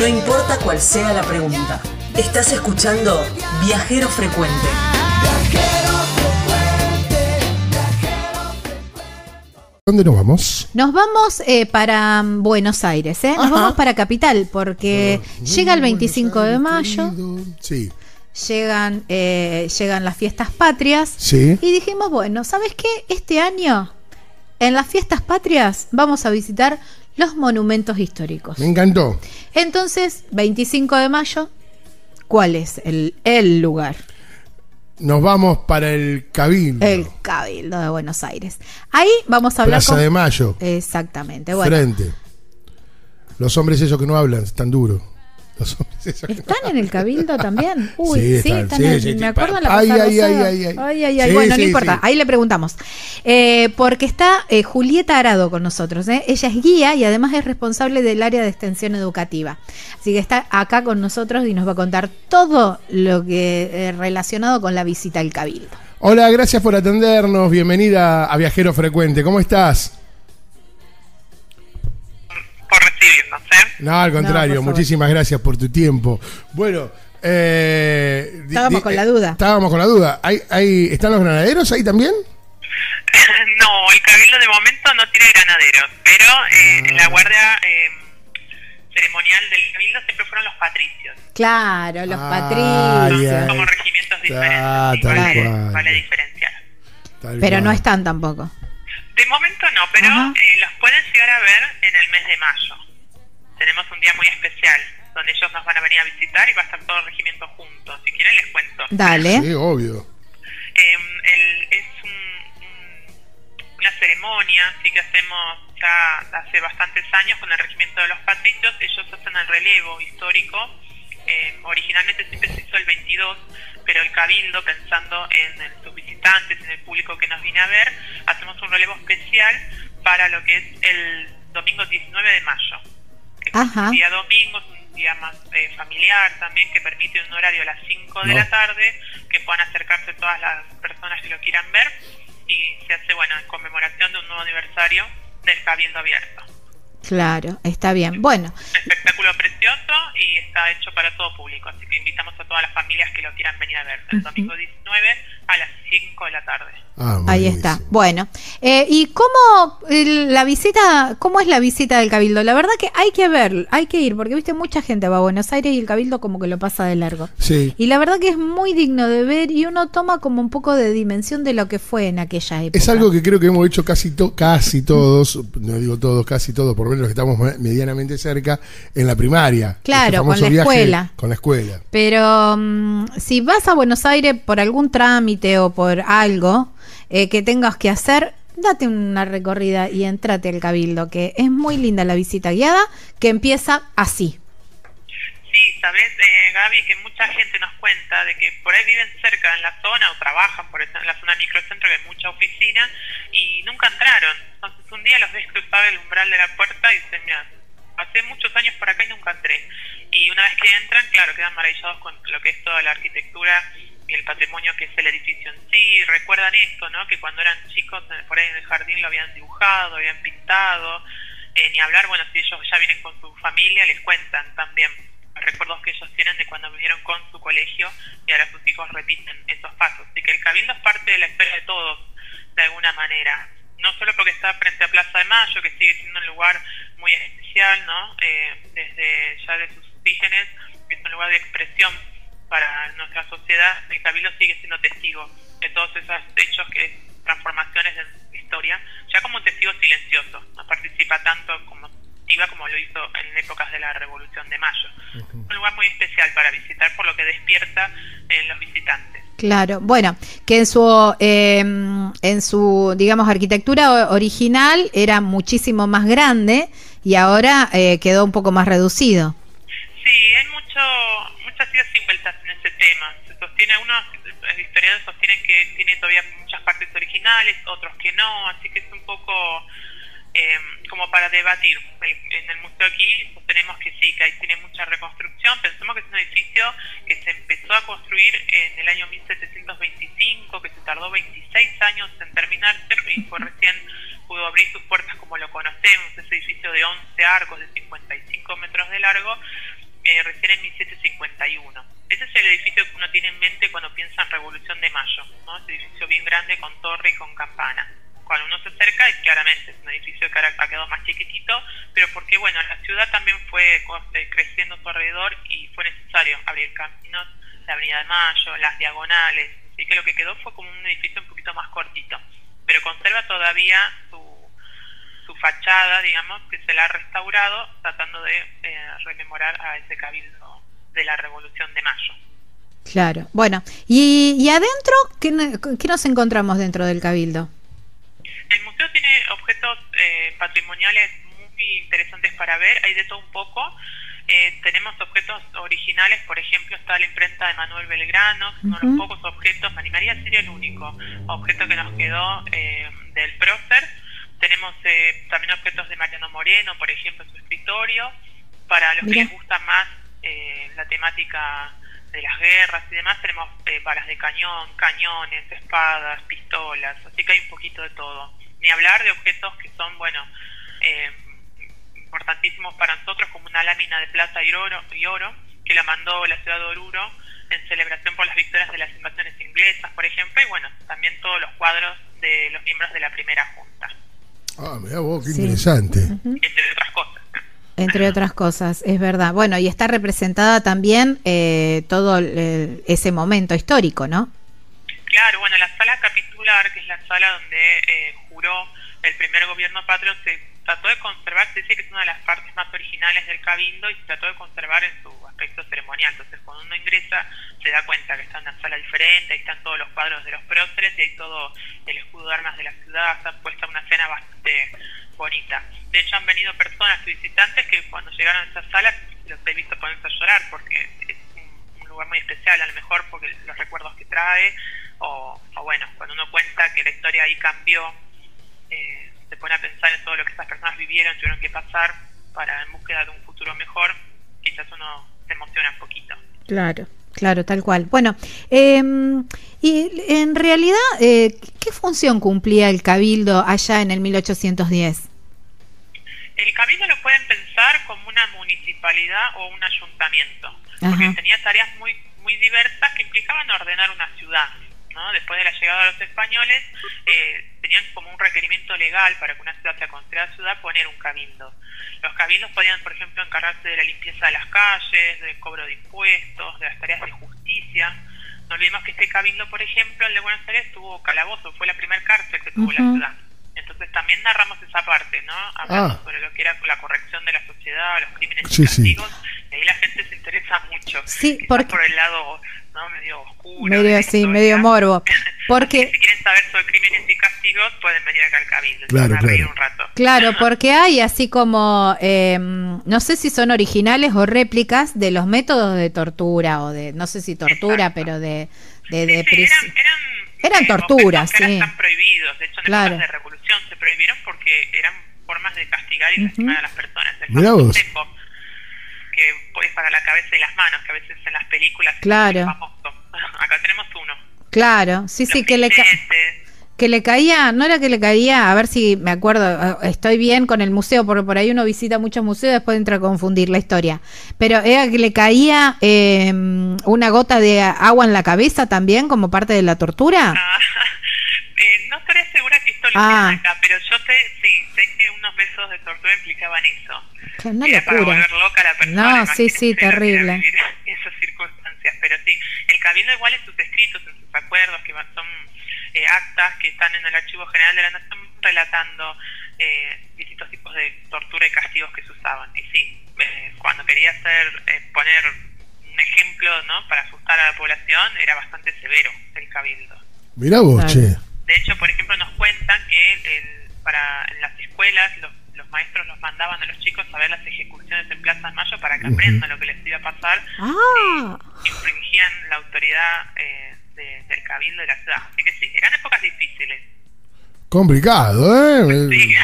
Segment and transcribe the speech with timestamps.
[0.00, 1.80] No importa cuál sea la pregunta.
[2.16, 3.22] Estás escuchando
[3.66, 4.66] Viajero Frecuente.
[9.86, 10.68] ¿Dónde nos vamos?
[10.74, 13.34] Nos vamos eh, para mm, Buenos Aires, ¿eh?
[13.36, 13.54] Nos Ajá.
[13.54, 17.12] vamos para Capital, porque llega el 25 de mayo,
[17.60, 17.90] Sí.
[18.48, 21.58] llegan, eh, llegan las fiestas patrias, Sí.
[21.60, 22.88] y dijimos, bueno, ¿sabes qué?
[23.08, 23.92] Este año,
[24.60, 26.78] en las fiestas patrias, vamos a visitar
[27.16, 28.58] los monumentos históricos.
[28.58, 29.18] Me encantó.
[29.54, 31.50] Entonces, 25 de mayo,
[32.28, 33.96] ¿cuál es el, el lugar?
[34.98, 36.86] Nos vamos para el Cabildo.
[36.86, 38.58] El Cabildo de Buenos Aires.
[38.90, 40.00] Ahí vamos a hablar Plaza con...
[40.00, 40.56] de Mayo.
[40.60, 41.74] Exactamente, bueno.
[41.74, 42.12] Frente.
[43.38, 45.00] Los hombres esos que no hablan, están duros.
[45.58, 47.90] Los hombres ¿Están en el cabildo también?
[47.98, 50.64] Uy, Sí, sí, están, sí, en- sí, me acuerdo en la Ay, ay, ay, ay,
[50.78, 51.20] ay.
[51.20, 52.76] Ay, Bueno, no importa, ahí le preguntamos.
[53.24, 56.08] Eh, porque está eh, Julieta Arado con nosotros.
[56.08, 56.24] ¿eh?
[56.26, 59.58] Ella es guía y además es responsable del área de extensión educativa.
[60.00, 63.92] Así que está acá con nosotros y nos va a contar todo lo que eh,
[63.92, 65.68] relacionado con la visita al cabildo.
[65.98, 67.50] Hola, gracias por atendernos.
[67.50, 69.22] Bienvenida a Viajero Frecuente.
[69.22, 69.92] ¿Cómo estás?
[73.82, 76.20] No, al contrario, muchísimas gracias por tu tiempo.
[76.52, 76.90] Bueno,
[77.22, 79.30] eh, Estábamos di- con la duda.
[79.32, 80.20] Estábamos con la duda.
[80.22, 82.12] ¿Hay, hay, ¿Están los granaderos ahí también?
[83.58, 87.88] no, el cabildo de momento no tiene granaderos, pero eh, la guardia eh,
[88.94, 91.16] ceremonial del cabildo siempre fueron los patricios.
[91.34, 93.32] Claro, los Ay, patricios.
[93.42, 93.48] ay.
[93.48, 94.58] Como regimientos diferentes.
[94.62, 95.72] Ah, tal vale, cual.
[95.72, 96.52] vale diferenciar.
[97.22, 98.50] Tal Pero no están tampoco.
[99.16, 102.74] De momento no, pero eh, los pueden llegar a ver en el mes de mayo.
[103.60, 104.80] Tenemos un día muy especial
[105.14, 107.46] donde ellos nos van a venir a visitar y va a estar todo el regimiento
[107.48, 108.00] juntos.
[108.06, 108.86] Si quieren les cuento.
[108.88, 109.40] Dale.
[109.42, 110.06] Sí, obvio.
[110.74, 117.52] Eh, el- es un- un- una ceremonia sí que hacemos ya hace bastantes años con
[117.52, 118.74] el regimiento de los patricios.
[118.80, 120.80] Ellos hacen el relevo histórico.
[121.26, 123.36] Eh, originalmente siempre se hizo el 22,
[123.84, 127.66] pero el cabildo, pensando en, el- sus visitantes, en el público que nos viene a
[127.66, 127.92] ver,
[128.26, 129.54] hacemos un relevo especial
[130.02, 132.80] para lo que es el domingo 19 de mayo.
[133.52, 133.90] Ajá.
[133.90, 137.78] día domingo, es un día más eh, familiar también, que permite un horario a las
[137.86, 138.34] 5 de No.
[138.38, 139.00] la tarde,
[139.30, 141.86] que puedan acercarse todas las personas que lo quieran ver,
[142.46, 145.06] y se hace, bueno, en conmemoración de un nuevo aniversario
[145.44, 146.44] del Cabildo Abierto.
[147.06, 148.20] Claro, está bien.
[148.20, 152.62] Bueno, Un espectáculo precioso y está hecho para todo público, así que invitamos a todas
[152.62, 156.30] las familias que lo quieran venir a ver el domingo 19 a las 5 de
[156.30, 156.70] la tarde.
[157.02, 157.80] Ah, Ahí está.
[157.88, 158.28] Bueno,
[158.60, 162.42] eh, ¿y cómo el- la visita, cómo es la visita del Cabildo?
[162.42, 165.20] La verdad que hay que ver, hay que ir, porque viste mucha gente va a
[165.20, 167.30] Buenos Aires y el Cabildo como que lo pasa de largo.
[167.38, 167.72] Sí.
[167.78, 170.74] Y la verdad que es muy digno de ver y uno toma como un poco
[170.74, 172.78] de dimensión de lo que fue en aquella época.
[172.78, 176.52] Es algo que creo que hemos hecho casi, to- casi todos, no digo todos, casi
[176.52, 178.60] todos, por lo menos los que estamos me- medianamente cerca,
[178.94, 179.78] en la primaria.
[179.84, 181.12] Claro, Este con famoso la viaje escuela.
[181.16, 181.80] Con la escuela.
[181.90, 186.72] Pero mm, si vas a Buenos Aires por algún trámite o por algo
[187.08, 191.76] eh, que tengas que hacer, date una recorrida y entrate al Cabildo, que es muy
[191.76, 192.82] linda la visita guiada,
[193.18, 194.38] que empieza así.
[195.52, 199.54] Sí, sabes, eh, Gaby, que mucha gente nos cuenta de que por ahí viven cerca
[199.56, 202.88] en la zona o trabajan por en la zona microcentro que hay mucha oficina
[203.32, 204.36] y nunca entraron.
[204.54, 207.44] Entonces un día los ves cruzar el umbral de la puerta y dicen, mira,
[207.96, 209.68] hace muchos años por acá y nunca entré.
[210.12, 213.72] Y una vez que entran, claro, quedan maravillados con lo que es toda la arquitectura
[214.10, 216.04] y el patrimonio que es el edificio en sí.
[216.04, 217.06] Recuerdan esto, ¿no?
[217.06, 221.04] Que cuando eran chicos, eh, por ahí en el jardín lo habían dibujado, habían pintado.
[221.54, 224.90] Eh, ni hablar, bueno, si ellos ya vienen con su familia, les cuentan también
[225.34, 227.90] recuerdos que ellos tienen de cuando vinieron con su colegio
[228.26, 230.06] y ahora sus hijos repiten esos pasos.
[230.10, 232.14] Así que el cabildo es parte de la historia de todos,
[232.54, 233.48] de alguna manera.
[233.78, 236.60] No solo porque está frente a Plaza de Mayo, que sigue siendo un lugar
[236.98, 238.16] muy especial, ¿no?
[238.20, 240.48] Eh, desde ya de sus orígenes,
[240.88, 242.09] que es un lugar de expresión
[242.50, 245.30] para nuestra sociedad, el cabildo sigue siendo testigo
[245.60, 248.80] de todos esos hechos que transformaciones la historia,
[249.14, 253.70] ya como un testigo silencioso, no participa tanto como activa como lo hizo en épocas
[253.70, 254.88] de la Revolución de Mayo.
[255.32, 257.92] Un lugar muy especial para visitar por lo que despierta
[258.28, 259.22] en los visitantes.
[259.36, 266.68] Claro, bueno, que en su, eh, en su, digamos, arquitectura original era muchísimo más grande
[267.02, 269.34] y ahora eh, quedó un poco más reducido.
[270.04, 270.80] Sí, hay mucho,
[272.80, 273.14] vueltas en ese tema.
[273.26, 278.48] Se sostiene, algunos eh, historiadores sostienen que tiene todavía muchas partes originales, otros que no,
[278.48, 279.66] así que es un poco
[280.34, 281.78] eh, como para debatir.
[282.02, 285.58] En el museo aquí sostenemos que sí, que ahí tiene mucha reconstrucción.
[285.60, 286.74] Pensemos que es un edificio
[287.06, 292.32] que se empezó a construir en el año 1725, que se tardó 26 años en
[292.34, 293.76] terminarse y fue recién
[294.26, 298.88] pudo abrir sus puertas como lo conocemos, ese edificio de 11 arcos de 55 metros
[298.90, 299.36] de largo
[300.04, 301.84] eh, recién en 1751.
[302.08, 305.24] Ese es el edificio que uno tiene en mente cuando piensa en Revolución de Mayo,
[305.46, 305.58] ¿no?
[305.58, 307.88] Ese edificio bien grande con torre y con campana.
[308.24, 311.62] Cuando uno se acerca, claramente es un edificio que ahora ha quedado más chiquitito,
[311.94, 316.38] pero porque, bueno, la ciudad también fue eh, creciendo a su alrededor y fue necesario
[316.46, 317.26] abrir caminos,
[317.66, 321.20] la Avenida de Mayo, las diagonales, así que lo que quedó fue como un edificio
[321.20, 322.20] un poquito más cortito,
[322.66, 323.78] pero conserva todavía
[324.10, 324.29] su
[325.30, 330.62] su fachada, digamos, que se la ha restaurado tratando de eh, rememorar a ese cabildo
[330.92, 332.14] de la Revolución de Mayo.
[332.90, 335.30] Claro, bueno, ¿y, y adentro ¿qué,
[335.78, 337.48] qué, nos encontramos dentro del cabildo?
[338.48, 341.10] El museo tiene objetos eh, patrimoniales
[341.56, 343.60] muy interesantes para ver, hay de todo un poco.
[344.26, 348.96] Eh, tenemos objetos originales, por ejemplo, está la imprenta de Manuel Belgrano, uno de los
[348.96, 352.88] pocos objetos, animaría a ser el único objeto que nos quedó eh,
[354.84, 358.10] eh, también objetos de Mariano Moreno, por ejemplo, en su escritorio.
[358.68, 359.88] Para los que les gusta más
[360.22, 361.72] eh, la temática
[362.12, 367.32] de las guerras y demás, tenemos eh, balas de cañón, cañones, espadas, pistolas, así que
[367.32, 368.32] hay un poquito de todo.
[368.60, 370.24] Ni hablar de objetos que son, bueno,
[370.80, 371.10] eh,
[371.94, 375.34] importantísimos para nosotros, como una lámina de plata y oro, y oro
[375.64, 377.12] que la mandó la ciudad de Oruro
[377.50, 381.40] en celebración por las victorias de las invasiones inglesas, por ejemplo, y bueno, también todos
[381.40, 383.88] los cuadros de los miembros de la primera junta.
[384.62, 386.00] Ah, mira vos, qué interesante.
[386.00, 387.22] Entre otras cosas.
[387.76, 389.32] Entre otras cosas, es verdad.
[389.32, 394.28] Bueno, y está representada también eh, todo el, ese momento histórico, ¿no?
[395.06, 398.52] Claro, bueno, la sala capitular, que es la sala donde eh, juró
[399.02, 402.20] el primer gobierno patrio, se trató de conservar, se dice que es una de las
[402.20, 406.12] partes más originales del cabildo y se trató de conservar en su aspecto ceremonial.
[406.12, 407.26] Entonces, cuando uno ingresa,
[407.62, 410.30] se da cuenta que está en una sala diferente, ahí están todos los cuadros de
[410.32, 411.54] los próceres y hay todo
[411.86, 414.72] el escudo de armas de la ciudad, está puesta una escena bastante
[415.16, 415.62] bonita.
[415.90, 418.94] De hecho, han venido personas y visitantes que cuando llegaron a esa sala
[419.26, 421.16] los he visto ponerse a llorar porque es
[421.80, 424.54] un, lugar muy especial, a lo mejor porque los recuerdos que trae,
[424.98, 427.92] o, o bueno, cuando uno cuenta que la historia ahí cambió.
[428.70, 431.94] Eh, se pone a pensar en todo lo que estas personas vivieron, tuvieron que pasar
[432.34, 433.94] para en búsqueda de un futuro mejor,
[434.42, 436.14] quizás uno se emociona un poquito.
[436.46, 436.86] Claro.
[437.12, 437.84] Claro, tal cual.
[437.84, 438.16] Bueno,
[438.50, 438.80] eh,
[439.60, 445.08] y en realidad, eh, ¿qué función cumplía el cabildo allá en el 1810?
[446.36, 451.94] El cabildo lo pueden pensar como una municipalidad o un ayuntamiento, porque tenía tareas muy
[452.22, 454.48] muy diversas que implicaban ordenar una ciudad.
[455.00, 455.12] ¿No?
[455.12, 456.64] Después de la llegada de los españoles,
[457.06, 460.98] eh, tenían como un requerimiento legal para que una ciudad sea considerada ciudad poner un
[460.98, 461.54] cabildo.
[462.02, 465.72] Los cabildos podían, por ejemplo, encargarse de la limpieza de las calles, del cobro de
[465.72, 467.96] impuestos, de las tareas de justicia.
[468.48, 471.74] No olvidemos que este cabildo, por ejemplo, el de Buenos Aires tuvo calabozo, fue la
[471.74, 472.72] primera cárcel que tuvo uh -huh.
[472.72, 473.14] la ciudad.
[473.54, 475.34] Entonces también narramos esa parte, ¿no?
[475.54, 476.00] Hablamos ah.
[476.04, 479.28] sobre lo que era la corrección de la sociedad, los crímenes sí, y castigos, sí.
[479.50, 481.02] y ahí la gente se interesa mucho.
[481.06, 481.64] Sí, porque...
[481.66, 482.40] por el lado
[482.80, 482.90] ¿no?
[482.90, 483.82] medio oscuro.
[483.82, 485.02] Medio, sí, medio morbo.
[485.48, 485.90] Porque...
[485.92, 488.86] si quieren saber sobre crímenes y castigos, pueden venir acá al Cabildo.
[488.86, 489.48] Claro, claro.
[489.50, 489.88] Un rato.
[489.94, 495.26] claro, porque hay así como, eh, no sé si son originales o réplicas de los
[495.26, 497.94] métodos de tortura, o de, no sé si tortura, Exacto.
[497.94, 498.48] pero de...
[498.90, 499.98] de, de sí, eran, eran,
[500.42, 501.54] eran eh, torturas, sí.
[501.54, 502.38] Están prohibidos.
[502.38, 502.98] De hecho, en claro.
[502.98, 504.94] de revolución se prohibieron porque eran
[505.26, 506.58] formas de castigar y lastimar uh -huh.
[506.58, 507.14] a las personas.
[507.22, 507.74] El vos.
[507.74, 508.16] Tempo,
[509.12, 512.44] que es para la cabeza y las manos, que a veces en las películas claro
[512.44, 512.92] famoso.
[513.38, 514.14] Acá tenemos uno.
[514.50, 515.70] Claro, sí, sí, que le,
[516.76, 520.46] que le caía, no era que le caía, a ver si me acuerdo, estoy bien
[520.46, 523.48] con el museo, porque por ahí uno visita muchos museos y después entra a confundir
[523.48, 524.00] la historia,
[524.38, 529.30] pero era que le caía eh, una gota de agua en la cabeza también como
[529.30, 530.34] parte de la tortura.
[530.36, 530.58] Ah,
[531.56, 533.30] eh, no estoy segura que esto lo ah.
[533.30, 537.10] acá, pero yo sé, sí, sé que unos besos de tortura implicaban eso.
[537.44, 537.84] Una era locura.
[537.84, 539.16] para volver loca a la persona.
[539.16, 540.42] No, sí, sí, terrible.
[540.86, 541.59] Esas circunstancias,
[542.00, 545.26] pero sí, el cabildo igual en sus escritos, en sus acuerdos, que son
[545.94, 549.16] eh, actas que están en el Archivo General de la Nación relatando
[549.58, 552.50] eh, distintos tipos de tortura y castigos que se usaban.
[552.56, 555.24] Y sí, eh, cuando quería hacer eh, poner
[555.84, 556.88] un ejemplo ¿no?
[556.88, 559.96] para asustar a la población, era bastante severo el cabildo.
[560.36, 561.16] Mirá vos, che.
[561.44, 565.32] De hecho, por ejemplo, nos cuentan que el, para en las escuelas los,
[565.70, 568.80] los, maestros los mandaban a los chicos a ver las ejecuciones en Plaza de Mayo
[568.80, 569.14] para que uh -huh.
[569.14, 570.42] aprendan lo que les iba a pasar.
[570.58, 571.38] Ah.
[571.40, 575.22] Eh, infringían la autoridad eh, de, del cabildo de la ciudad.
[575.32, 576.80] Así que sí, eran épocas difíciles.
[577.68, 578.42] Complicado,
[578.90, 579.08] ¿eh?
[579.10, 579.36] Sí,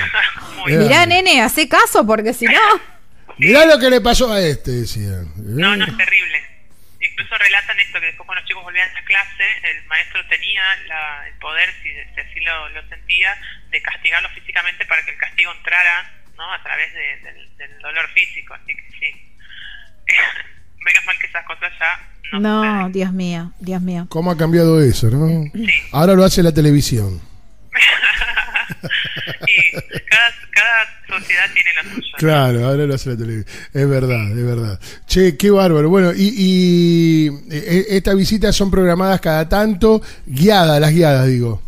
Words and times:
Mirá, 0.67 1.07
nene, 1.07 1.43
hace 1.43 1.69
caso 1.69 2.05
porque 2.05 2.35
si 2.35 2.47
no... 2.47 2.61
Mirá 3.39 3.67
lo 3.67 3.79
que 3.79 3.91
le 3.91 4.01
pasó 4.01 4.33
a 4.33 4.41
este, 4.41 4.71
decían. 4.71 5.31
No, 5.37 5.77
no, 5.77 5.85
es 5.85 5.97
terrible. 5.97 6.43
Incluso 7.01 7.37
relatan 7.37 7.79
esto, 7.79 8.01
que 8.01 8.07
después 8.07 8.27
cuando 8.27 8.41
los 8.41 8.49
chicos 8.49 8.65
volvían 8.65 8.89
a 8.97 9.05
clase, 9.05 9.45
el 9.63 9.85
maestro 9.85 10.27
tenía 10.27 10.63
la, 10.89 11.29
el 11.29 11.35
poder, 11.35 11.69
si, 11.83 11.91
si 12.15 12.21
así 12.21 12.41
lo, 12.41 12.69
lo, 12.71 12.89
sentía, 12.89 13.39
de 13.71 13.83
castigarlos 13.83 14.33
físicamente 14.33 14.87
para 14.87 15.05
que 15.05 15.11
el 15.11 15.19
castigo 15.19 15.53
entrara 15.53 16.16
¿no? 16.37 16.53
a 16.53 16.63
través 16.63 16.93
de, 16.93 17.31
del, 17.31 17.57
del 17.57 17.79
dolor 17.81 18.09
físico. 18.15 18.55
Así 18.55 18.75
que 18.75 18.83
sí, 18.99 19.07
menos 20.85 21.05
mal 21.07 21.19
que 21.19 21.27
esas 21.27 21.45
cosas 21.45 21.73
ya 21.79 22.17
no, 22.33 22.41
No, 22.41 22.63
suceden. 22.63 22.93
Dios 22.93 23.13
mío, 23.13 23.53
Dios 23.61 23.83
mío. 23.83 24.07
¿Cómo 24.09 24.31
ha 24.31 24.37
cambiado 24.37 24.81
eso, 24.83 25.11
no? 25.11 25.51
Ahora 25.93 26.15
lo 26.15 26.25
hace 26.25 26.43
la 26.43 26.53
televisión. 26.53 27.21
y 29.47 29.73
cada, 30.09 30.35
cada 30.51 31.03
sociedad 31.09 31.51
tiene 31.53 31.71
lo 31.75 31.83
suyo. 31.83 32.07
¿no? 32.13 32.19
Claro, 32.19 32.67
ahora 32.67 32.87
lo 32.87 32.95
hace 32.95 33.11
la 33.11 33.17
televisión. 33.17 33.57
Es 33.73 33.89
verdad, 33.89 34.31
es 34.31 34.45
verdad. 34.45 34.81
Che, 35.07 35.37
qué 35.37 35.51
bárbaro. 35.51 35.89
Bueno, 35.89 36.13
y, 36.15 36.33
y 36.37 37.29
eh, 37.51 37.87
estas 37.91 38.17
visitas 38.17 38.57
son 38.57 38.71
programadas 38.71 39.21
cada 39.21 39.49
tanto, 39.49 40.03
guiadas, 40.27 40.81
las 40.81 40.93
guiadas, 40.93 41.27
digo. 41.27 41.63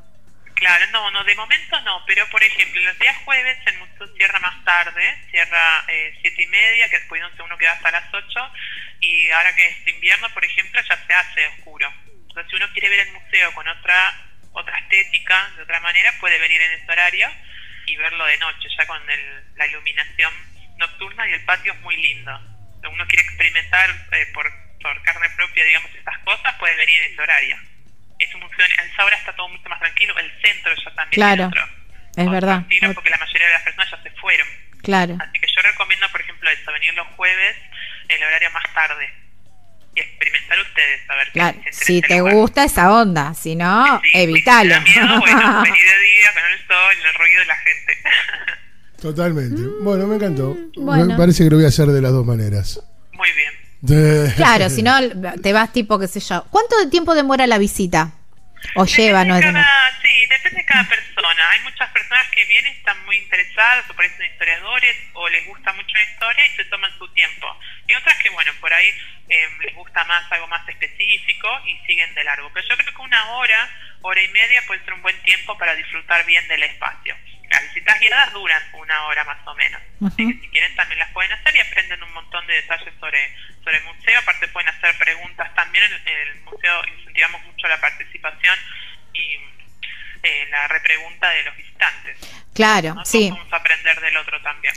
Claro, 0.54 0.84
no, 0.92 1.10
no, 1.10 1.24
de 1.24 1.34
momento 1.34 1.80
no, 1.82 2.00
pero 2.06 2.24
por 2.30 2.42
ejemplo, 2.42 2.80
los 2.82 2.98
días 2.98 3.16
jueves 3.24 3.56
el 3.66 3.78
museo 3.78 4.06
cierra 4.16 4.38
más 4.40 4.62
tarde, 4.64 5.02
cierra 5.30 5.84
eh, 5.88 6.14
siete 6.20 6.42
y 6.42 6.46
media, 6.46 6.88
que 6.90 6.98
después 6.98 7.20
de 7.36 7.42
uno 7.42 7.56
queda 7.58 7.72
hasta 7.72 7.90
las 7.90 8.04
8, 8.12 8.24
y 9.00 9.30
ahora 9.30 9.54
que 9.54 9.66
es 9.66 9.94
invierno, 9.94 10.28
por 10.32 10.44
ejemplo, 10.44 10.80
ya 10.88 10.96
se 11.06 11.12
hace 11.12 11.46
oscuro. 11.58 11.88
Entonces, 12.28 12.46
si 12.50 12.56
uno 12.56 12.66
quiere 12.72 12.88
ver 12.90 13.00
el 13.00 13.12
museo 13.12 13.52
con 13.54 13.66
otra 13.68 14.20
otra 14.56 14.78
estética, 14.78 15.50
de 15.56 15.62
otra 15.64 15.80
manera, 15.80 16.12
puede 16.20 16.38
venir 16.38 16.60
en 16.62 16.80
ese 16.80 16.92
horario 16.92 17.26
y 17.86 17.96
verlo 17.96 18.24
de 18.26 18.36
noche, 18.38 18.68
ya 18.76 18.86
con 18.86 18.98
el, 19.10 19.44
la 19.56 19.66
iluminación 19.66 20.32
nocturna 20.76 21.28
y 21.28 21.32
el 21.32 21.44
patio 21.44 21.72
es 21.72 21.80
muy 21.80 21.96
lindo. 21.96 22.32
Si 22.80 22.86
uno 22.88 23.06
quiere 23.06 23.22
experimentar 23.24 23.90
eh, 24.12 24.26
por, 24.34 24.50
por 24.80 25.02
carne 25.02 25.28
propia, 25.36 25.64
digamos, 25.64 25.90
estas 25.94 26.18
cosas, 26.18 26.54
puede 26.58 26.76
venir 26.76 26.98
en 27.02 27.12
ese 27.12 27.22
horario. 27.22 27.56
Es 28.18 28.34
un 28.34 28.40
museo, 28.40 28.64
a 28.64 28.82
esa 28.82 29.04
hora 29.04 29.16
está 29.16 29.34
todo 29.34 29.48
mucho 29.48 29.68
más 29.68 29.80
tranquilo, 29.80 30.16
el 30.18 30.30
centro 30.42 30.74
ya 30.74 30.94
también 30.94 31.10
Claro, 31.10 31.42
es 31.44 31.48
otro 32.26 32.30
verdad. 32.30 32.62
porque 32.94 33.10
la 33.10 33.18
mayoría 33.18 33.46
de 33.48 33.52
las 33.54 33.62
personas 33.62 33.90
ya 33.90 34.02
se 34.02 34.10
fueron. 34.12 34.46
Claro. 34.82 35.16
Así 35.20 35.38
que 35.38 35.46
yo 35.46 35.62
recomiendo, 35.62 36.08
por 36.10 36.20
ejemplo, 36.20 36.50
eso, 36.50 36.72
venir 36.72 36.94
los 36.94 37.06
jueves, 37.16 37.56
el 38.08 38.22
horario 38.22 38.50
más 38.50 38.64
tarde. 38.74 39.12
Y 39.94 40.00
experimentar 40.00 40.58
ustedes, 40.60 41.00
a 41.10 41.14
ver 41.16 41.26
qué 41.26 41.32
Claro, 41.32 41.58
sienten 41.70 41.74
si 41.84 41.98
ese 41.98 42.08
te 42.08 42.18
lugar. 42.18 42.34
gusta 42.34 42.64
esa 42.64 42.92
onda, 42.92 43.34
si 43.34 43.54
no, 43.56 44.00
Sí, 44.02 44.10
evítalo. 44.14 44.74
Si 44.76 44.80
miedo, 44.92 45.06
bueno, 45.20 45.62
vení 45.62 45.78
de 45.78 45.98
día 45.98 46.32
con 46.34 46.52
el 46.52 46.58
sol 46.66 47.06
el 47.06 47.14
ruido 47.14 47.40
de 47.40 47.46
la 47.46 47.56
gente. 47.56 47.98
Totalmente. 49.00 49.62
Bueno, 49.82 50.06
me 50.06 50.16
encantó. 50.16 50.56
Bueno. 50.76 51.04
Me 51.06 51.16
parece 51.16 51.44
que 51.44 51.50
lo 51.50 51.56
voy 51.56 51.64
a 51.66 51.68
hacer 51.68 51.86
de 51.88 52.00
las 52.00 52.12
dos 52.12 52.24
maneras. 52.24 52.80
Muy 53.12 53.28
bien. 53.32 53.52
De- 53.82 54.32
Claro, 54.34 54.70
si 54.70 54.82
no, 54.82 54.96
te 55.42 55.52
vas 55.52 55.72
tipo, 55.72 55.98
qué 55.98 56.08
sé 56.08 56.20
yo. 56.20 56.44
¿Cuánto 56.50 56.78
de 56.78 56.86
tiempo 56.90 57.14
demora 57.14 57.46
la 57.46 57.58
visita? 57.58 58.12
O 58.76 58.86
lleva, 58.86 59.26
no 59.26 59.34
es 59.36 59.44
de 59.44 59.52
cada, 59.52 59.66
Sí, 60.00 60.08
depende 60.30 60.60
de 60.60 60.64
cada 60.64 60.88
persona. 60.88 61.50
Hay 61.50 61.60
muchas 61.64 61.90
que 62.44 62.52
vienen, 62.52 62.72
están 62.72 63.04
muy 63.06 63.16
interesadas, 63.16 63.88
o 63.88 63.94
parecen 63.94 64.26
historiadores, 64.26 64.96
o 65.14 65.28
les 65.28 65.46
gusta 65.46 65.72
mucho 65.72 65.94
la 65.94 66.02
historia 66.02 66.46
y 66.46 66.50
se 66.50 66.64
toman 66.66 66.96
su 66.98 67.08
tiempo. 67.12 67.58
Y 67.86 67.94
otras 67.94 68.18
que, 68.22 68.30
bueno, 68.30 68.52
por 68.60 68.72
ahí 68.72 68.88
eh, 69.28 69.48
les 69.64 69.74
gusta 69.74 70.04
más 70.04 70.30
algo 70.32 70.46
más 70.48 70.68
específico 70.68 71.48
y 71.66 71.76
siguen 71.86 72.12
de 72.14 72.24
largo. 72.24 72.50
Pero 72.52 72.68
yo 72.68 72.76
creo 72.76 72.94
que 72.94 73.02
una 73.02 73.30
hora, 73.32 73.70
hora 74.02 74.22
y 74.22 74.28
media 74.28 74.62
puede 74.66 74.84
ser 74.84 74.94
un 74.94 75.02
buen 75.02 75.20
tiempo 75.22 75.56
para 75.58 75.74
disfrutar 75.74 76.24
bien 76.26 76.46
del 76.48 76.62
espacio. 76.62 77.16
Las 77.50 77.62
visitas 77.62 78.00
guiadas 78.00 78.32
duran 78.32 78.62
una 78.74 79.04
hora 79.04 79.24
más 79.24 79.46
o 79.46 79.54
menos. 79.54 79.80
Así 80.06 80.26
que 80.26 80.40
si 80.40 80.48
quieren 80.48 80.74
también 80.74 80.98
las 80.98 81.12
pueden 81.12 81.32
hacer 81.32 81.54
y 81.54 81.60
aprenden 81.60 82.02
un 82.02 82.12
montón 82.12 82.46
de 82.46 82.54
detalles 82.54 82.92
sobre, 82.98 83.36
sobre 83.62 83.76
el 83.78 83.84
museo. 83.84 84.18
Aparte 84.18 84.48
pueden 84.48 84.68
hacer 84.68 84.96
preguntas 84.98 85.54
también. 85.54 85.84
En 85.84 86.08
el 86.08 86.40
museo 86.40 86.82
incentivamos 86.98 87.42
mucho 87.44 87.68
la 87.68 87.80
participación 87.80 88.58
y 89.12 89.38
eh, 90.24 90.46
la 90.50 90.66
repregunta 90.68 91.30
de 91.30 91.42
los 91.44 91.56
visitantes. 91.56 92.16
Claro, 92.54 92.94
¿no? 92.94 93.04
sí. 93.04 93.30
Vamos 93.30 93.52
a 93.52 93.56
aprender 93.56 94.00
del 94.00 94.16
otro 94.16 94.40
también. 94.42 94.72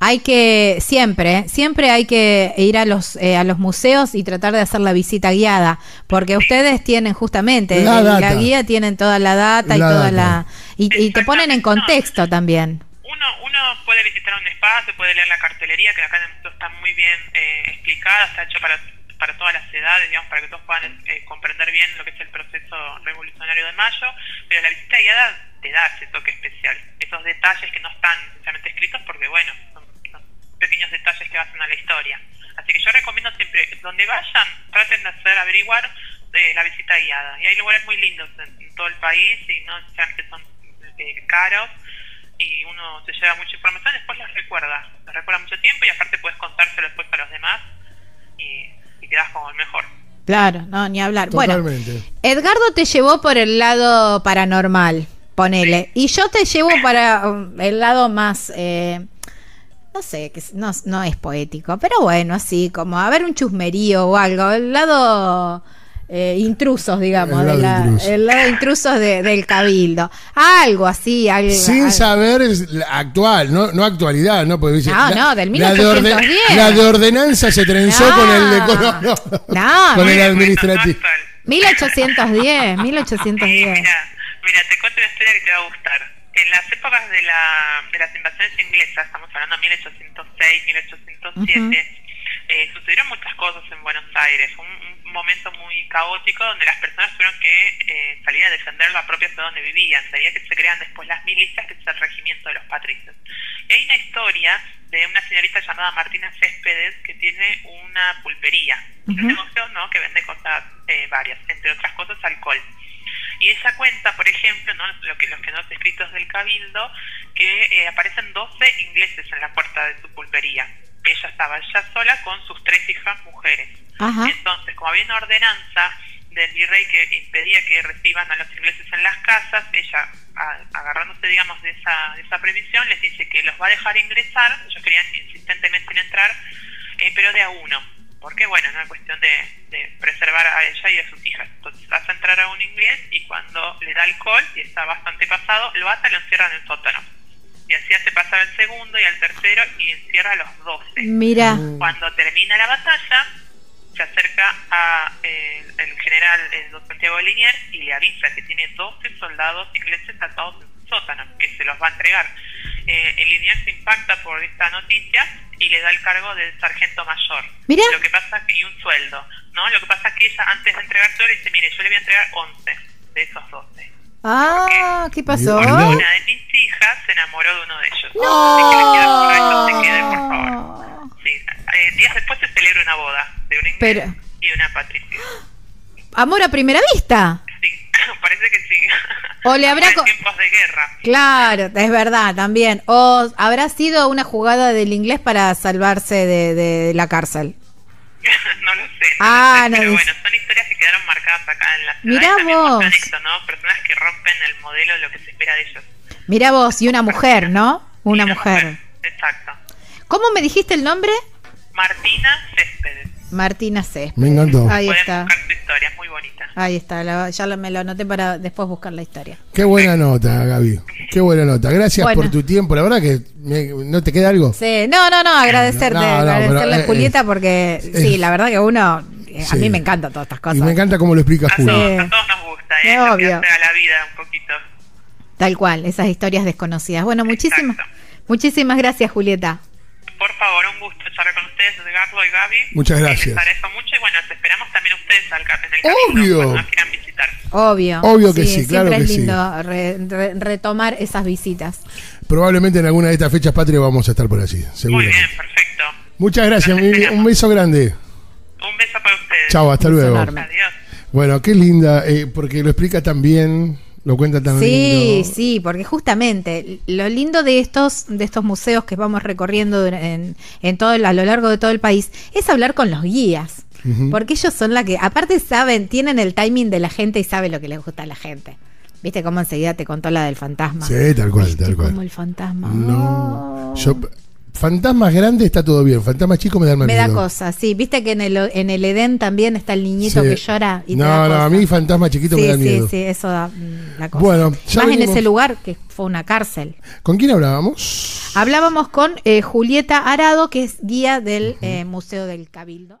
Hay 0.00 0.18
que 0.18 0.78
siempre, 0.80 1.48
siempre 1.48 1.90
hay 1.90 2.04
que 2.04 2.52
ir 2.58 2.76
a 2.76 2.84
los 2.84 3.16
eh, 3.16 3.36
a 3.38 3.44
los 3.44 3.58
museos 3.58 4.14
y 4.14 4.22
tratar 4.22 4.52
de 4.52 4.60
hacer 4.60 4.80
la 4.80 4.92
visita 4.92 5.30
guiada, 5.32 5.78
porque 6.08 6.36
ustedes 6.36 6.84
tienen 6.84 7.14
justamente 7.14 7.82
La 7.84 8.00
el- 8.30 8.38
guía 8.38 8.64
tienen 8.64 8.96
toda 8.98 9.18
la 9.18 9.34
data 9.34 9.76
y 9.76 9.78
toda 9.78 10.10
data. 10.10 10.12
la 10.12 10.46
y, 10.76 10.90
y 11.06 11.10
te 11.12 11.24
ponen 11.24 11.50
en 11.50 11.62
contexto 11.62 12.28
también. 12.28 12.84
Uno, 13.02 13.26
uno 13.46 13.58
puede 13.86 14.02
visitar 14.04 14.34
un 14.38 14.46
espacio, 14.48 14.94
puede 14.96 15.14
leer 15.14 15.28
la 15.28 15.38
cartelería, 15.38 15.94
que 15.94 16.02
acá 16.02 16.18
en 16.18 16.24
el 16.24 16.36
museo 16.36 16.50
está 16.50 16.68
muy 16.80 16.92
bien 16.92 17.18
eh, 17.32 17.62
explicada, 17.68 18.26
está 18.26 18.42
hecho 18.42 18.58
para, 18.60 18.78
para 19.22 19.38
todas 19.38 19.54
las 19.54 19.72
edades, 19.72 20.08
digamos, 20.08 20.28
para 20.28 20.42
que 20.42 20.48
todos 20.48 20.64
puedan 20.66 21.00
eh, 21.06 21.24
comprender 21.26 21.70
bien 21.70 21.96
lo 21.96 22.02
que 22.02 22.10
es 22.10 22.18
el 22.18 22.28
proceso 22.30 22.98
revolucionario 23.04 23.66
de 23.66 23.72
mayo, 23.74 24.12
pero 24.48 24.62
la 24.62 24.68
visita 24.70 24.98
guiada 24.98 25.38
te 25.62 25.70
da 25.70 25.86
ese 25.94 26.08
toque 26.08 26.32
especial, 26.32 26.76
esos 26.98 27.22
detalles 27.22 27.70
que 27.70 27.78
no 27.78 27.88
están 27.92 28.18
necesariamente 28.30 28.70
escritos 28.70 29.00
porque, 29.06 29.28
bueno, 29.28 29.52
son, 29.74 29.84
son 30.10 30.24
pequeños 30.58 30.90
detalles 30.90 31.30
que 31.30 31.38
hacen 31.38 31.62
a 31.62 31.68
la 31.68 31.74
historia. 31.76 32.20
Así 32.56 32.72
que 32.72 32.80
yo 32.80 32.90
recomiendo 32.90 33.30
siempre, 33.36 33.68
donde 33.80 34.04
vayan, 34.06 34.48
traten 34.72 35.04
de 35.04 35.08
hacer, 35.10 35.38
averiguar 35.38 35.88
eh, 36.32 36.52
la 36.56 36.64
visita 36.64 36.98
guiada. 36.98 37.40
Y 37.40 37.46
hay 37.46 37.54
lugares 37.54 37.84
muy 37.84 37.98
lindos 37.98 38.28
en, 38.40 38.60
en 38.60 38.74
todo 38.74 38.88
el 38.88 38.96
país 38.96 39.38
y 39.48 39.60
no 39.60 39.80
necesariamente 39.82 40.28
son 40.30 40.42
eh, 40.98 41.26
caros 41.28 41.70
y 42.38 42.64
uno 42.64 43.06
se 43.06 43.12
lleva 43.12 43.36
mucha 43.36 43.54
información, 43.54 43.94
después 43.94 44.18
los 44.18 44.34
recuerda, 44.34 44.90
los 45.06 45.14
recuerda 45.14 45.38
mucho 45.38 45.60
tiempo 45.60 45.84
y 45.84 45.90
aparte 45.90 46.18
puedes 46.18 46.36
contárselo 46.38 46.88
después 46.88 47.06
a 47.12 47.16
los 47.18 47.30
demás 47.30 47.60
y 48.36 48.81
quedas 49.12 49.30
como 49.32 49.48
el 49.50 49.56
mejor. 49.56 49.84
Claro, 50.24 50.62
no 50.68 50.88
ni 50.88 51.00
hablar. 51.02 51.30
Bueno, 51.30 51.56
Totalmente. 51.56 52.02
Edgardo 52.22 52.72
te 52.74 52.84
llevó 52.84 53.20
por 53.20 53.36
el 53.38 53.58
lado 53.58 54.22
paranormal, 54.22 55.06
ponele, 55.34 55.90
y 55.94 56.06
yo 56.06 56.28
te 56.28 56.44
llevo 56.44 56.70
para 56.82 57.28
um, 57.28 57.60
el 57.60 57.80
lado 57.80 58.08
más 58.08 58.52
eh, 58.56 59.04
no 59.94 60.00
sé, 60.00 60.30
que 60.32 60.40
es- 60.40 60.54
no, 60.54 60.70
no 60.86 61.02
es 61.02 61.16
poético, 61.16 61.76
pero 61.78 62.00
bueno, 62.00 62.34
así 62.34 62.70
como 62.70 62.98
a 62.98 63.10
ver 63.10 63.24
un 63.24 63.34
chusmerío 63.34 64.06
o 64.06 64.16
algo, 64.16 64.50
el 64.52 64.72
lado 64.72 65.62
eh, 66.08 66.36
intrusos, 66.38 67.00
digamos, 67.00 67.40
El 67.40 67.46
de 67.46 67.62
lado 67.62 67.78
la- 67.84 67.90
intruso. 67.90 68.10
el 68.12 68.26
lado 68.26 68.48
intrusos 68.48 68.98
de- 68.98 69.22
del 69.22 69.46
cabildo, 69.46 70.10
algo 70.34 70.86
así, 70.86 71.28
algo, 71.28 71.50
Sin 71.52 71.80
algo- 71.84 71.90
saber 71.90 72.42
actual, 72.90 73.52
no, 73.52 73.72
no 73.72 73.84
actualidad, 73.84 74.44
¿no? 74.44 74.60
Porque 74.60 74.76
dice, 74.76 74.90
No, 74.90 75.08
la- 75.10 75.14
no, 75.14 75.34
del 75.34 75.52
la 75.58 75.72
de 75.74 75.86
orde- 75.86 76.02
1810. 76.02 76.56
La 76.56 76.70
de 76.70 76.80
ordenanza 76.84 77.50
se 77.50 77.64
trenzó 77.64 78.08
No. 78.08 78.16
con 78.16 78.30
el 78.30 78.50
de 78.50 78.58
no, 78.58 78.74
no. 78.74 79.00
No, 79.00 79.14
con 79.94 80.04
no. 80.04 80.10
el 80.10 80.20
administrativo. 80.22 80.96
actual. 80.98 81.20
1810, 81.44 82.76
Sí, 82.76 82.82
1810. 82.82 83.78
mira, 83.80 83.96
mira, 84.44 84.60
te 84.68 84.78
cuento 84.78 84.98
una 85.00 85.06
historia 85.12 85.32
que 85.32 85.40
te 85.40 85.50
va 85.50 85.56
a 85.56 85.66
gustar. 85.68 86.12
En 86.34 86.50
las 86.50 86.64
épocas 86.72 87.10
de, 87.10 87.22
la, 87.22 87.82
de 87.92 87.98
las 87.98 88.14
invasiones 88.16 88.52
inglesas, 88.58 89.04
estamos 89.06 89.28
hablando 89.34 89.56
de 89.56 89.60
1806, 89.68 90.62
1807, 90.66 92.01
eh, 92.48 92.70
sucedieron 92.72 93.08
muchas 93.08 93.34
cosas 93.34 93.62
en 93.70 93.82
Buenos 93.82 94.04
Aires. 94.14 94.50
Un, 94.58 94.66
un 95.12 95.12
momento 95.12 95.52
muy 95.52 95.86
caótico 95.88 96.44
donde 96.44 96.64
las 96.64 96.78
personas 96.78 97.12
tuvieron 97.12 97.38
que 97.38 97.68
eh, 97.86 98.22
salir 98.24 98.44
a 98.44 98.50
defender 98.50 98.90
la 98.92 99.06
propia 99.06 99.28
ciudad 99.28 99.44
donde 99.44 99.60
vivían. 99.60 100.02
Sabía 100.10 100.32
que 100.32 100.40
se 100.40 100.56
crean 100.56 100.78
después 100.78 101.06
las 101.06 101.24
milicias, 101.24 101.66
que 101.66 101.74
es 101.74 101.86
el 101.86 102.00
regimiento 102.00 102.48
de 102.48 102.54
los 102.54 102.64
patricios. 102.64 103.14
Y 103.68 103.72
hay 103.72 103.84
una 103.84 103.96
historia 103.96 104.64
de 104.88 105.06
una 105.06 105.20
señorita 105.22 105.60
llamada 105.60 105.92
Martina 105.92 106.32
Céspedes 106.40 106.94
que 107.04 107.14
tiene 107.14 107.62
una 107.64 108.20
pulpería. 108.22 108.84
Un 109.06 109.16
negocio 109.16 109.68
¿no? 109.68 109.90
que 109.90 109.98
vende 109.98 110.22
cosas 110.22 110.64
eh, 110.86 111.06
varias, 111.10 111.38
entre 111.48 111.72
otras 111.72 111.92
cosas 111.92 112.18
alcohol. 112.22 112.60
Y 113.40 113.50
ella 113.50 113.76
cuenta, 113.76 114.14
por 114.16 114.28
ejemplo, 114.28 114.72
¿no? 114.74 114.86
lo 115.02 115.18
que, 115.18 115.26
los 115.26 115.40
que 115.40 115.50
no 115.50 115.60
escritos 115.60 116.12
del 116.12 116.28
Cabildo, 116.28 116.92
que 117.34 117.64
eh, 117.64 117.88
aparecen 117.88 118.32
12 118.32 118.82
ingleses 118.82 119.30
en 119.32 119.40
la 119.40 119.52
puerta 119.52 119.88
de 119.88 120.00
su 120.00 120.08
pulpería. 120.14 120.68
Ella 121.04 121.28
estaba 121.28 121.58
ella 121.58 121.92
sola 121.92 122.22
con 122.22 122.46
sus 122.46 122.62
tres 122.64 122.88
hijas 122.88 123.20
mujeres. 123.24 123.68
Ajá. 123.98 124.24
Entonces, 124.28 124.74
como 124.74 124.90
había 124.90 125.04
una 125.04 125.16
ordenanza 125.16 125.98
del 126.30 126.50
virrey 126.52 126.86
que 126.86 127.16
impedía 127.16 127.64
que 127.66 127.82
reciban 127.82 128.30
a 128.30 128.36
los 128.36 128.50
ingleses 128.52 128.86
en 128.92 129.02
las 129.02 129.16
casas, 129.18 129.64
ella, 129.72 130.08
a- 130.36 130.78
agarrándose, 130.78 131.26
digamos, 131.26 131.60
de 131.62 131.70
esa, 131.70 132.12
de 132.16 132.22
esa 132.22 132.38
previsión, 132.38 132.88
les 132.88 133.00
dice 133.00 133.28
que 133.28 133.42
los 133.42 133.60
va 133.60 133.66
a 133.66 133.70
dejar 133.70 133.96
ingresar, 133.98 134.58
ellos 134.68 134.82
querían 134.82 135.06
insistentemente 135.14 136.00
entrar, 136.00 136.30
eh, 136.98 137.12
pero 137.14 137.32
de 137.32 137.42
a 137.42 137.48
uno. 137.50 137.82
Porque, 138.20 138.46
bueno, 138.46 138.68
es 138.68 138.74
una 138.74 138.86
cuestión 138.86 139.18
de, 139.20 139.66
de 139.70 139.96
preservar 140.00 140.46
a 140.46 140.64
ella 140.64 140.90
y 140.90 140.98
a 141.00 141.10
sus 141.10 141.26
hijas. 141.26 141.48
Entonces, 141.56 141.90
hace 141.92 142.12
entrar 142.12 142.38
a 142.38 142.48
un 142.48 142.62
inglés 142.62 143.00
y 143.10 143.26
cuando 143.26 143.76
le 143.82 143.92
da 143.92 144.04
alcohol, 144.04 144.44
y 144.54 144.60
está 144.60 144.84
bastante 144.84 145.26
pasado, 145.26 145.72
lo 145.74 145.90
ata 145.90 146.08
y 146.08 146.12
lo 146.12 146.18
encierra 146.18 146.46
en 146.46 146.52
el 146.62 146.66
sótano. 146.66 147.02
Y 147.68 147.74
así 147.74 147.94
hace 147.94 148.12
pasar 148.12 148.40
al 148.40 148.56
segundo 148.56 148.98
y 148.98 149.04
al 149.04 149.18
tercero 149.18 149.62
y 149.78 149.90
encierra 149.90 150.32
a 150.32 150.36
los 150.36 150.58
doce. 150.64 151.02
Mira, 151.02 151.56
Cuando 151.78 152.12
termina 152.14 152.56
la 152.56 152.66
batalla, 152.66 153.26
se 153.94 154.02
acerca 154.02 154.54
a 154.70 155.12
eh, 155.22 155.64
el 155.78 156.00
general 156.00 156.40
eh, 156.52 156.68
don 156.70 156.86
Santiago 156.86 157.16
de 157.16 157.22
Liniers 157.24 157.58
y 157.72 157.82
le 157.82 157.94
avisa 157.94 158.34
que 158.34 158.42
tiene 158.42 158.68
12 158.68 159.18
soldados 159.18 159.68
ingleses 159.74 160.20
atados 160.20 160.62
en 160.62 160.68
su 160.82 160.88
sótano, 160.88 161.24
que 161.38 161.48
se 161.56 161.64
los 161.64 161.80
va 161.80 161.88
a 161.88 161.90
entregar. 161.90 162.26
Eh, 162.86 163.14
el 163.18 163.28
Liniers 163.28 163.62
se 163.64 163.70
impacta 163.70 164.22
por 164.22 164.42
esta 164.42 164.70
noticia 164.70 165.26
y 165.58 165.68
le 165.68 165.80
da 165.80 165.90
el 165.90 166.00
cargo 166.02 166.34
de 166.34 166.58
sargento 166.58 167.04
mayor. 167.04 167.44
Mirá. 167.68 167.84
Lo 167.92 168.00
que 168.00 168.10
pasa 168.10 168.42
y 168.48 168.64
un 168.64 168.80
sueldo, 168.80 169.24
¿no? 169.52 169.68
Lo 169.70 169.80
que 169.80 169.86
pasa 169.86 170.08
es 170.08 170.14
que 170.14 170.26
ella 170.26 170.44
antes 170.48 170.74
de 170.74 170.80
entregar 170.82 171.10
todo 171.16 171.28
le 171.28 171.36
dice, 171.36 171.50
mire, 171.50 171.70
yo 171.70 171.82
le 171.82 171.88
voy 171.88 171.94
a 171.96 171.98
entregar 171.98 172.28
11 172.32 172.76
de 173.14 173.22
esos 173.22 173.50
12. 173.50 173.92
ah, 174.24 175.08
¿qué 175.12 175.22
pasó? 175.22 175.58
Una 175.58 176.10
de 176.10 176.20
mis 176.26 176.42
hijas 176.64 176.98
se 177.06 177.12
enamoró 177.12 177.54
de 177.54 177.62
uno 177.64 177.78
de 177.78 177.86
ellos. 177.88 178.12
No 178.14 179.66
se 179.66 179.82
quede, 179.82 180.00
por 180.02 180.18
favor. 180.18 181.08
Sí, 181.24 181.30
eh, 181.30 181.90
días 181.96 182.14
después 182.14 182.38
se 182.40 182.48
celebra 182.48 182.82
una 182.82 182.94
boda 182.96 183.34
de 183.48 183.58
un 183.58 183.66
inglés 183.66 183.76
Pero- 183.80 184.14
y 184.40 184.52
una 184.52 184.72
patricia. 184.72 185.18
Amor 186.14 186.42
a 186.42 186.48
primera 186.48 186.80
vista. 186.92 187.42
Sí, 187.60 187.90
parece 188.20 188.50
que 188.50 188.60
sí. 188.60 188.88
O 189.44 189.56
le 189.56 189.68
habrá 189.68 189.88
en 189.88 190.04
tiempos 190.04 190.36
de 190.36 190.50
guerra. 190.50 190.98
Claro, 191.02 191.70
es 191.74 191.90
verdad 191.90 192.34
también. 192.34 192.82
O 192.86 193.28
habrá 193.36 193.68
sido 193.68 194.08
una 194.08 194.22
jugada 194.24 194.72
del 194.72 194.92
inglés 194.92 195.20
para 195.20 195.54
salvarse 195.54 196.26
de, 196.26 196.54
de 196.54 196.92
la 196.94 197.08
cárcel. 197.08 197.54
no 198.62 198.74
lo 198.74 198.82
sé. 198.82 198.90
No 198.90 199.16
Ah, 199.20 199.54
lo 199.58 199.64
sé, 199.64 199.70
no 199.70 199.76
pero 199.78 199.90
dice- 199.92 200.04
bueno, 200.04 200.22
son 200.22 200.34
historias 200.34 200.68
que 200.68 200.76
quedaron 200.76 201.06
marcadas 201.06 201.48
acá 201.48 201.74
en 201.76 201.86
la 201.86 202.00
ciudad. 202.00 202.20
Mirá. 202.44 202.78
Personas 202.90 203.78
que 203.86 203.94
rompen 203.94 204.34
el 204.46 204.60
modelo 204.60 204.94
de 204.94 205.00
lo 205.00 205.10
que 205.10 205.18
se 205.18 205.30
espera 205.30 205.54
de 205.54 205.62
ellos. 205.62 205.84
Mira 206.26 206.52
vos, 206.52 206.80
y 206.82 206.88
una 206.88 207.02
mujer, 207.02 207.50
¿no? 207.50 207.82
Una 208.04 208.26
mujer. 208.26 208.78
Exacto. 209.02 209.52
¿Cómo 210.08 210.24
me 210.34 210.40
dijiste 210.42 210.74
el 210.74 210.84
nombre? 210.84 211.10
Martina 211.74 212.28
Céspedes. 212.56 213.08
Martina 213.32 213.82
C. 213.82 214.12
Me 214.16 214.28
encantó. 214.28 214.68
Ahí 214.70 214.86
Pueden 214.86 215.00
está. 215.00 215.22
buscar 215.24 215.38
su 215.46 215.52
historia, 215.52 215.88
es 215.88 215.96
muy 215.96 216.08
bonita. 216.08 216.44
Ahí 216.54 216.76
está, 216.76 217.02
la- 217.02 217.30
ya 217.30 217.46
lo- 217.46 217.56
me 217.56 217.70
lo 217.70 217.80
anoté 217.80 218.04
para 218.04 218.36
después 218.38 218.68
buscar 218.68 218.92
la 218.92 219.00
historia. 219.02 219.38
Qué 219.54 219.64
buena 219.64 219.96
nota, 219.96 220.44
Gaby. 220.44 220.80
Qué 221.10 221.20
buena 221.20 221.44
nota. 221.46 221.70
Gracias 221.70 222.04
Bueno. 222.04 222.20
por 222.22 222.30
tu 222.30 222.42
tiempo. 222.42 222.74
La 222.76 222.82
verdad 222.82 223.00
que 223.00 223.20
me- 223.42 223.64
no 223.86 224.02
te 224.02 224.12
queda 224.12 224.28
algo. 224.28 224.52
Sí, 224.52 224.86
no, 224.88 225.08
no, 225.08 225.22
no, 225.22 225.34
agradecerte, 225.38 225.94
No, 225.94 226.00
no, 226.02 226.06
pero, 226.20 226.30
agradecerle 226.30 226.74
a 226.74 226.78
eh, 226.80 226.84
Julieta 226.86 227.24
porque 227.24 227.80
sí, 227.94 228.14
eh, 228.14 228.18
la 228.18 228.30
verdad 228.30 228.48
que 228.48 228.58
uno, 228.58 229.02
eh, 229.28 229.42
a 229.42 229.46
sí. 229.46 229.56
mí 229.56 229.70
me 229.70 229.78
encantan 229.78 230.12
todas 230.12 230.26
estas 230.26 230.38
Y 230.38 230.42
cosas. 230.42 230.58
me 230.60 230.72
encanta 230.72 230.98
cómo 230.98 231.14
lo 231.14 231.22
explica 231.22 231.46
A 231.46 231.56
Julio. 231.56 231.72
todos, 231.72 232.00
a 232.00 232.08
todos 232.10 232.28
nos 232.28 232.44
gusta, 232.50 232.74
¿eh? 232.74 232.80
Sí, 232.82 232.88
Lo 232.96 233.04
que 233.04 233.10
obvio. 233.12 233.36
hace 233.38 233.46
a 233.48 233.58
la 233.58 233.72
vida 233.72 233.94
un 234.10 234.16
poquito. 234.24 234.52
Tal 235.42 235.56
cual, 235.58 235.84
esas 235.86 236.06
historias 236.06 236.44
desconocidas. 236.44 237.02
Bueno, 237.04 237.24
muchísimas, 237.24 237.76
muchísimas 238.28 238.78
gracias, 238.78 239.10
Julieta. 239.10 239.58
Por 240.18 240.32
favor, 240.34 240.64
un 240.74 240.78
gusto 240.80 241.02
charlar 241.16 241.34
con 241.34 241.44
ustedes, 241.46 241.74
Edgardo 241.78 242.24
y 242.24 242.30
Gaby. 242.30 242.56
Muchas 242.74 242.98
Eh, 242.98 243.02
gracias. 243.02 243.26
Les 243.26 243.36
agradezco 243.38 243.68
mucho 243.70 243.96
y 243.96 243.98
bueno, 243.98 244.16
los 244.22 244.30
esperamos 244.30 244.68
al, 245.32 245.44
ca- 245.44 245.60
en 245.66 245.74
el 245.74 245.80
camino 245.82 246.22
Obvio. 246.22 246.36
cuando 246.36 246.56
nos 246.56 246.66
quieran 246.66 246.90
visitar. 246.92 247.28
Obvio. 247.50 248.00
Obvio 248.02 248.34
que 248.34 248.44
sí, 248.46 248.66
claro 248.66 248.88
siempre 248.88 248.96
que 248.98 249.02
es 249.04 249.10
sí. 249.10 249.16
lindo 249.18 249.62
re- 249.62 249.96
re- 250.08 250.34
retomar 250.34 250.96
esas 251.00 251.24
visitas. 251.24 251.80
Probablemente 252.28 252.78
en 252.78 252.86
alguna 252.86 253.08
de 253.08 253.14
estas 253.14 253.32
fechas 253.32 253.52
patrias 253.52 253.80
vamos 253.80 254.06
a 254.08 254.12
estar 254.12 254.28
por 254.28 254.40
allí, 254.40 254.64
seguro. 254.74 255.02
Muy 255.02 255.06
bien, 255.06 255.26
perfecto. 255.36 255.84
Muchas 256.18 256.46
gracias. 256.46 256.78
Un 257.10 257.24
beso 257.24 257.48
grande. 257.48 257.86
Un 258.60 258.76
beso 258.76 258.98
para 259.02 259.14
ustedes. 259.16 259.48
Chao, 259.50 259.72
hasta 259.72 259.88
luego. 259.88 260.14
enorme. 260.14 260.40
Adiós. 260.42 260.72
Bueno, 261.10 261.42
qué 261.42 261.54
linda, 261.54 262.04
eh, 262.06 262.26
porque 262.26 262.62
lo 262.62 262.70
explica 262.70 263.02
tan 263.02 263.20
bien, 263.20 263.78
lo 264.04 264.16
cuenta 264.16 264.40
tan 264.42 264.58
Sí, 264.58 264.66
lindo. 265.20 265.28
sí, 265.34 265.60
porque 265.62 265.84
justamente 265.84 266.80
lo 266.86 267.08
lindo 267.08 267.42
de 267.42 267.60
estos 267.60 268.06
de 268.08 268.24
estos 268.24 268.42
museos 268.44 268.84
que 268.84 268.96
vamos 268.96 269.22
recorriendo 269.22 269.86
en, 269.86 270.36
en 270.62 270.76
todo 270.78 270.92
el- 270.94 271.04
a 271.04 271.12
lo 271.12 271.24
largo 271.24 271.48
de 271.48 271.58
todo 271.58 271.70
el 271.70 271.78
país 271.80 272.10
es 272.34 272.48
hablar 272.48 272.74
con 272.74 272.90
los 272.90 273.02
guías, 273.02 273.62
porque 274.10 274.34
ellos 274.34 274.52
son 274.54 274.74
la 274.74 274.84
que 274.84 274.96
aparte 275.00 275.38
saben, 275.40 275.88
tienen 275.88 276.18
el 276.18 276.34
timing 276.34 276.70
de 276.70 276.78
la 276.80 276.88
gente 276.88 277.20
y 277.20 277.24
saben 277.24 277.52
lo 277.52 277.60
que 277.60 277.68
les 277.68 277.84
gusta 277.84 278.02
a 278.04 278.06
la 278.06 278.14
gente. 278.16 278.56
¿Viste 279.02 279.22
cómo 279.24 279.40
enseguida 279.40 279.74
te 279.74 279.84
contó 279.84 280.10
la 280.10 280.24
del 280.26 280.36
fantasma? 280.36 280.86
Sí, 280.86 280.94
tal 281.16 281.30
cual, 281.32 281.46
¿Viste 281.46 281.64
tal 281.64 281.74
cual. 281.74 281.88
Como 281.90 282.02
el 282.02 282.10
fantasma. 282.10 282.68
No. 282.68 283.72
Oh. 283.72 283.74
Yo, 283.76 283.96
fantasmas 284.52 285.12
grandes 285.12 285.46
está 285.46 285.64
todo 285.64 285.82
bien, 285.84 286.02
fantasmas 286.02 286.38
chicos 286.38 286.60
me 286.60 286.66
dan 286.68 286.78
más 286.78 286.86
Me 286.86 286.94
da 286.94 287.08
miedo. 287.08 287.20
cosa, 287.20 287.52
sí. 287.52 287.74
Viste 287.74 288.04
que 288.04 288.12
en 288.12 288.20
el, 288.20 288.36
en 288.36 288.70
el 288.70 288.84
Edén 288.84 289.18
también 289.18 289.56
está 289.56 289.72
el 289.72 289.82
niñito 289.82 290.22
Sí. 290.22 290.28
que 290.28 290.36
llora 290.36 290.84
y 290.86 290.92
te 290.92 290.98
No, 290.98 291.04
da 291.04 291.22
no, 291.28 291.34
cosa. 291.34 291.44
a 291.46 291.50
mí 291.50 291.66
fantasma 291.66 292.10
chiquito 292.10 292.36
sí, 292.36 292.42
me 292.42 292.48
da 292.48 292.54
sí, 292.54 292.60
miedo. 292.60 292.88
Sí, 292.88 292.96
eso 293.02 293.28
da 293.28 293.48
mm, 293.48 293.98
la 293.98 294.08
cosa. 294.08 294.24
Bueno, 294.24 294.52
ya 294.68 294.84
Más 294.84 294.94
en 294.96 295.02
ese 295.02 295.22
lugar 295.22 295.56
que 295.64 295.76
fue 295.88 296.06
una 296.06 296.24
cárcel. 296.24 296.76
¿Con 297.02 297.16
quién 297.16 297.30
hablábamos? 297.32 298.30
Hablábamos 298.34 298.88
con 298.88 299.12
eh, 299.24 299.42
Julieta 299.42 299.98
Arado, 299.98 300.48
que 300.48 300.64
es 300.64 300.76
guía 300.82 301.20
del 301.20 301.56
eh, 301.60 301.84
Museo 301.84 302.26
del 302.26 302.48
Cabildo. 302.50 303.00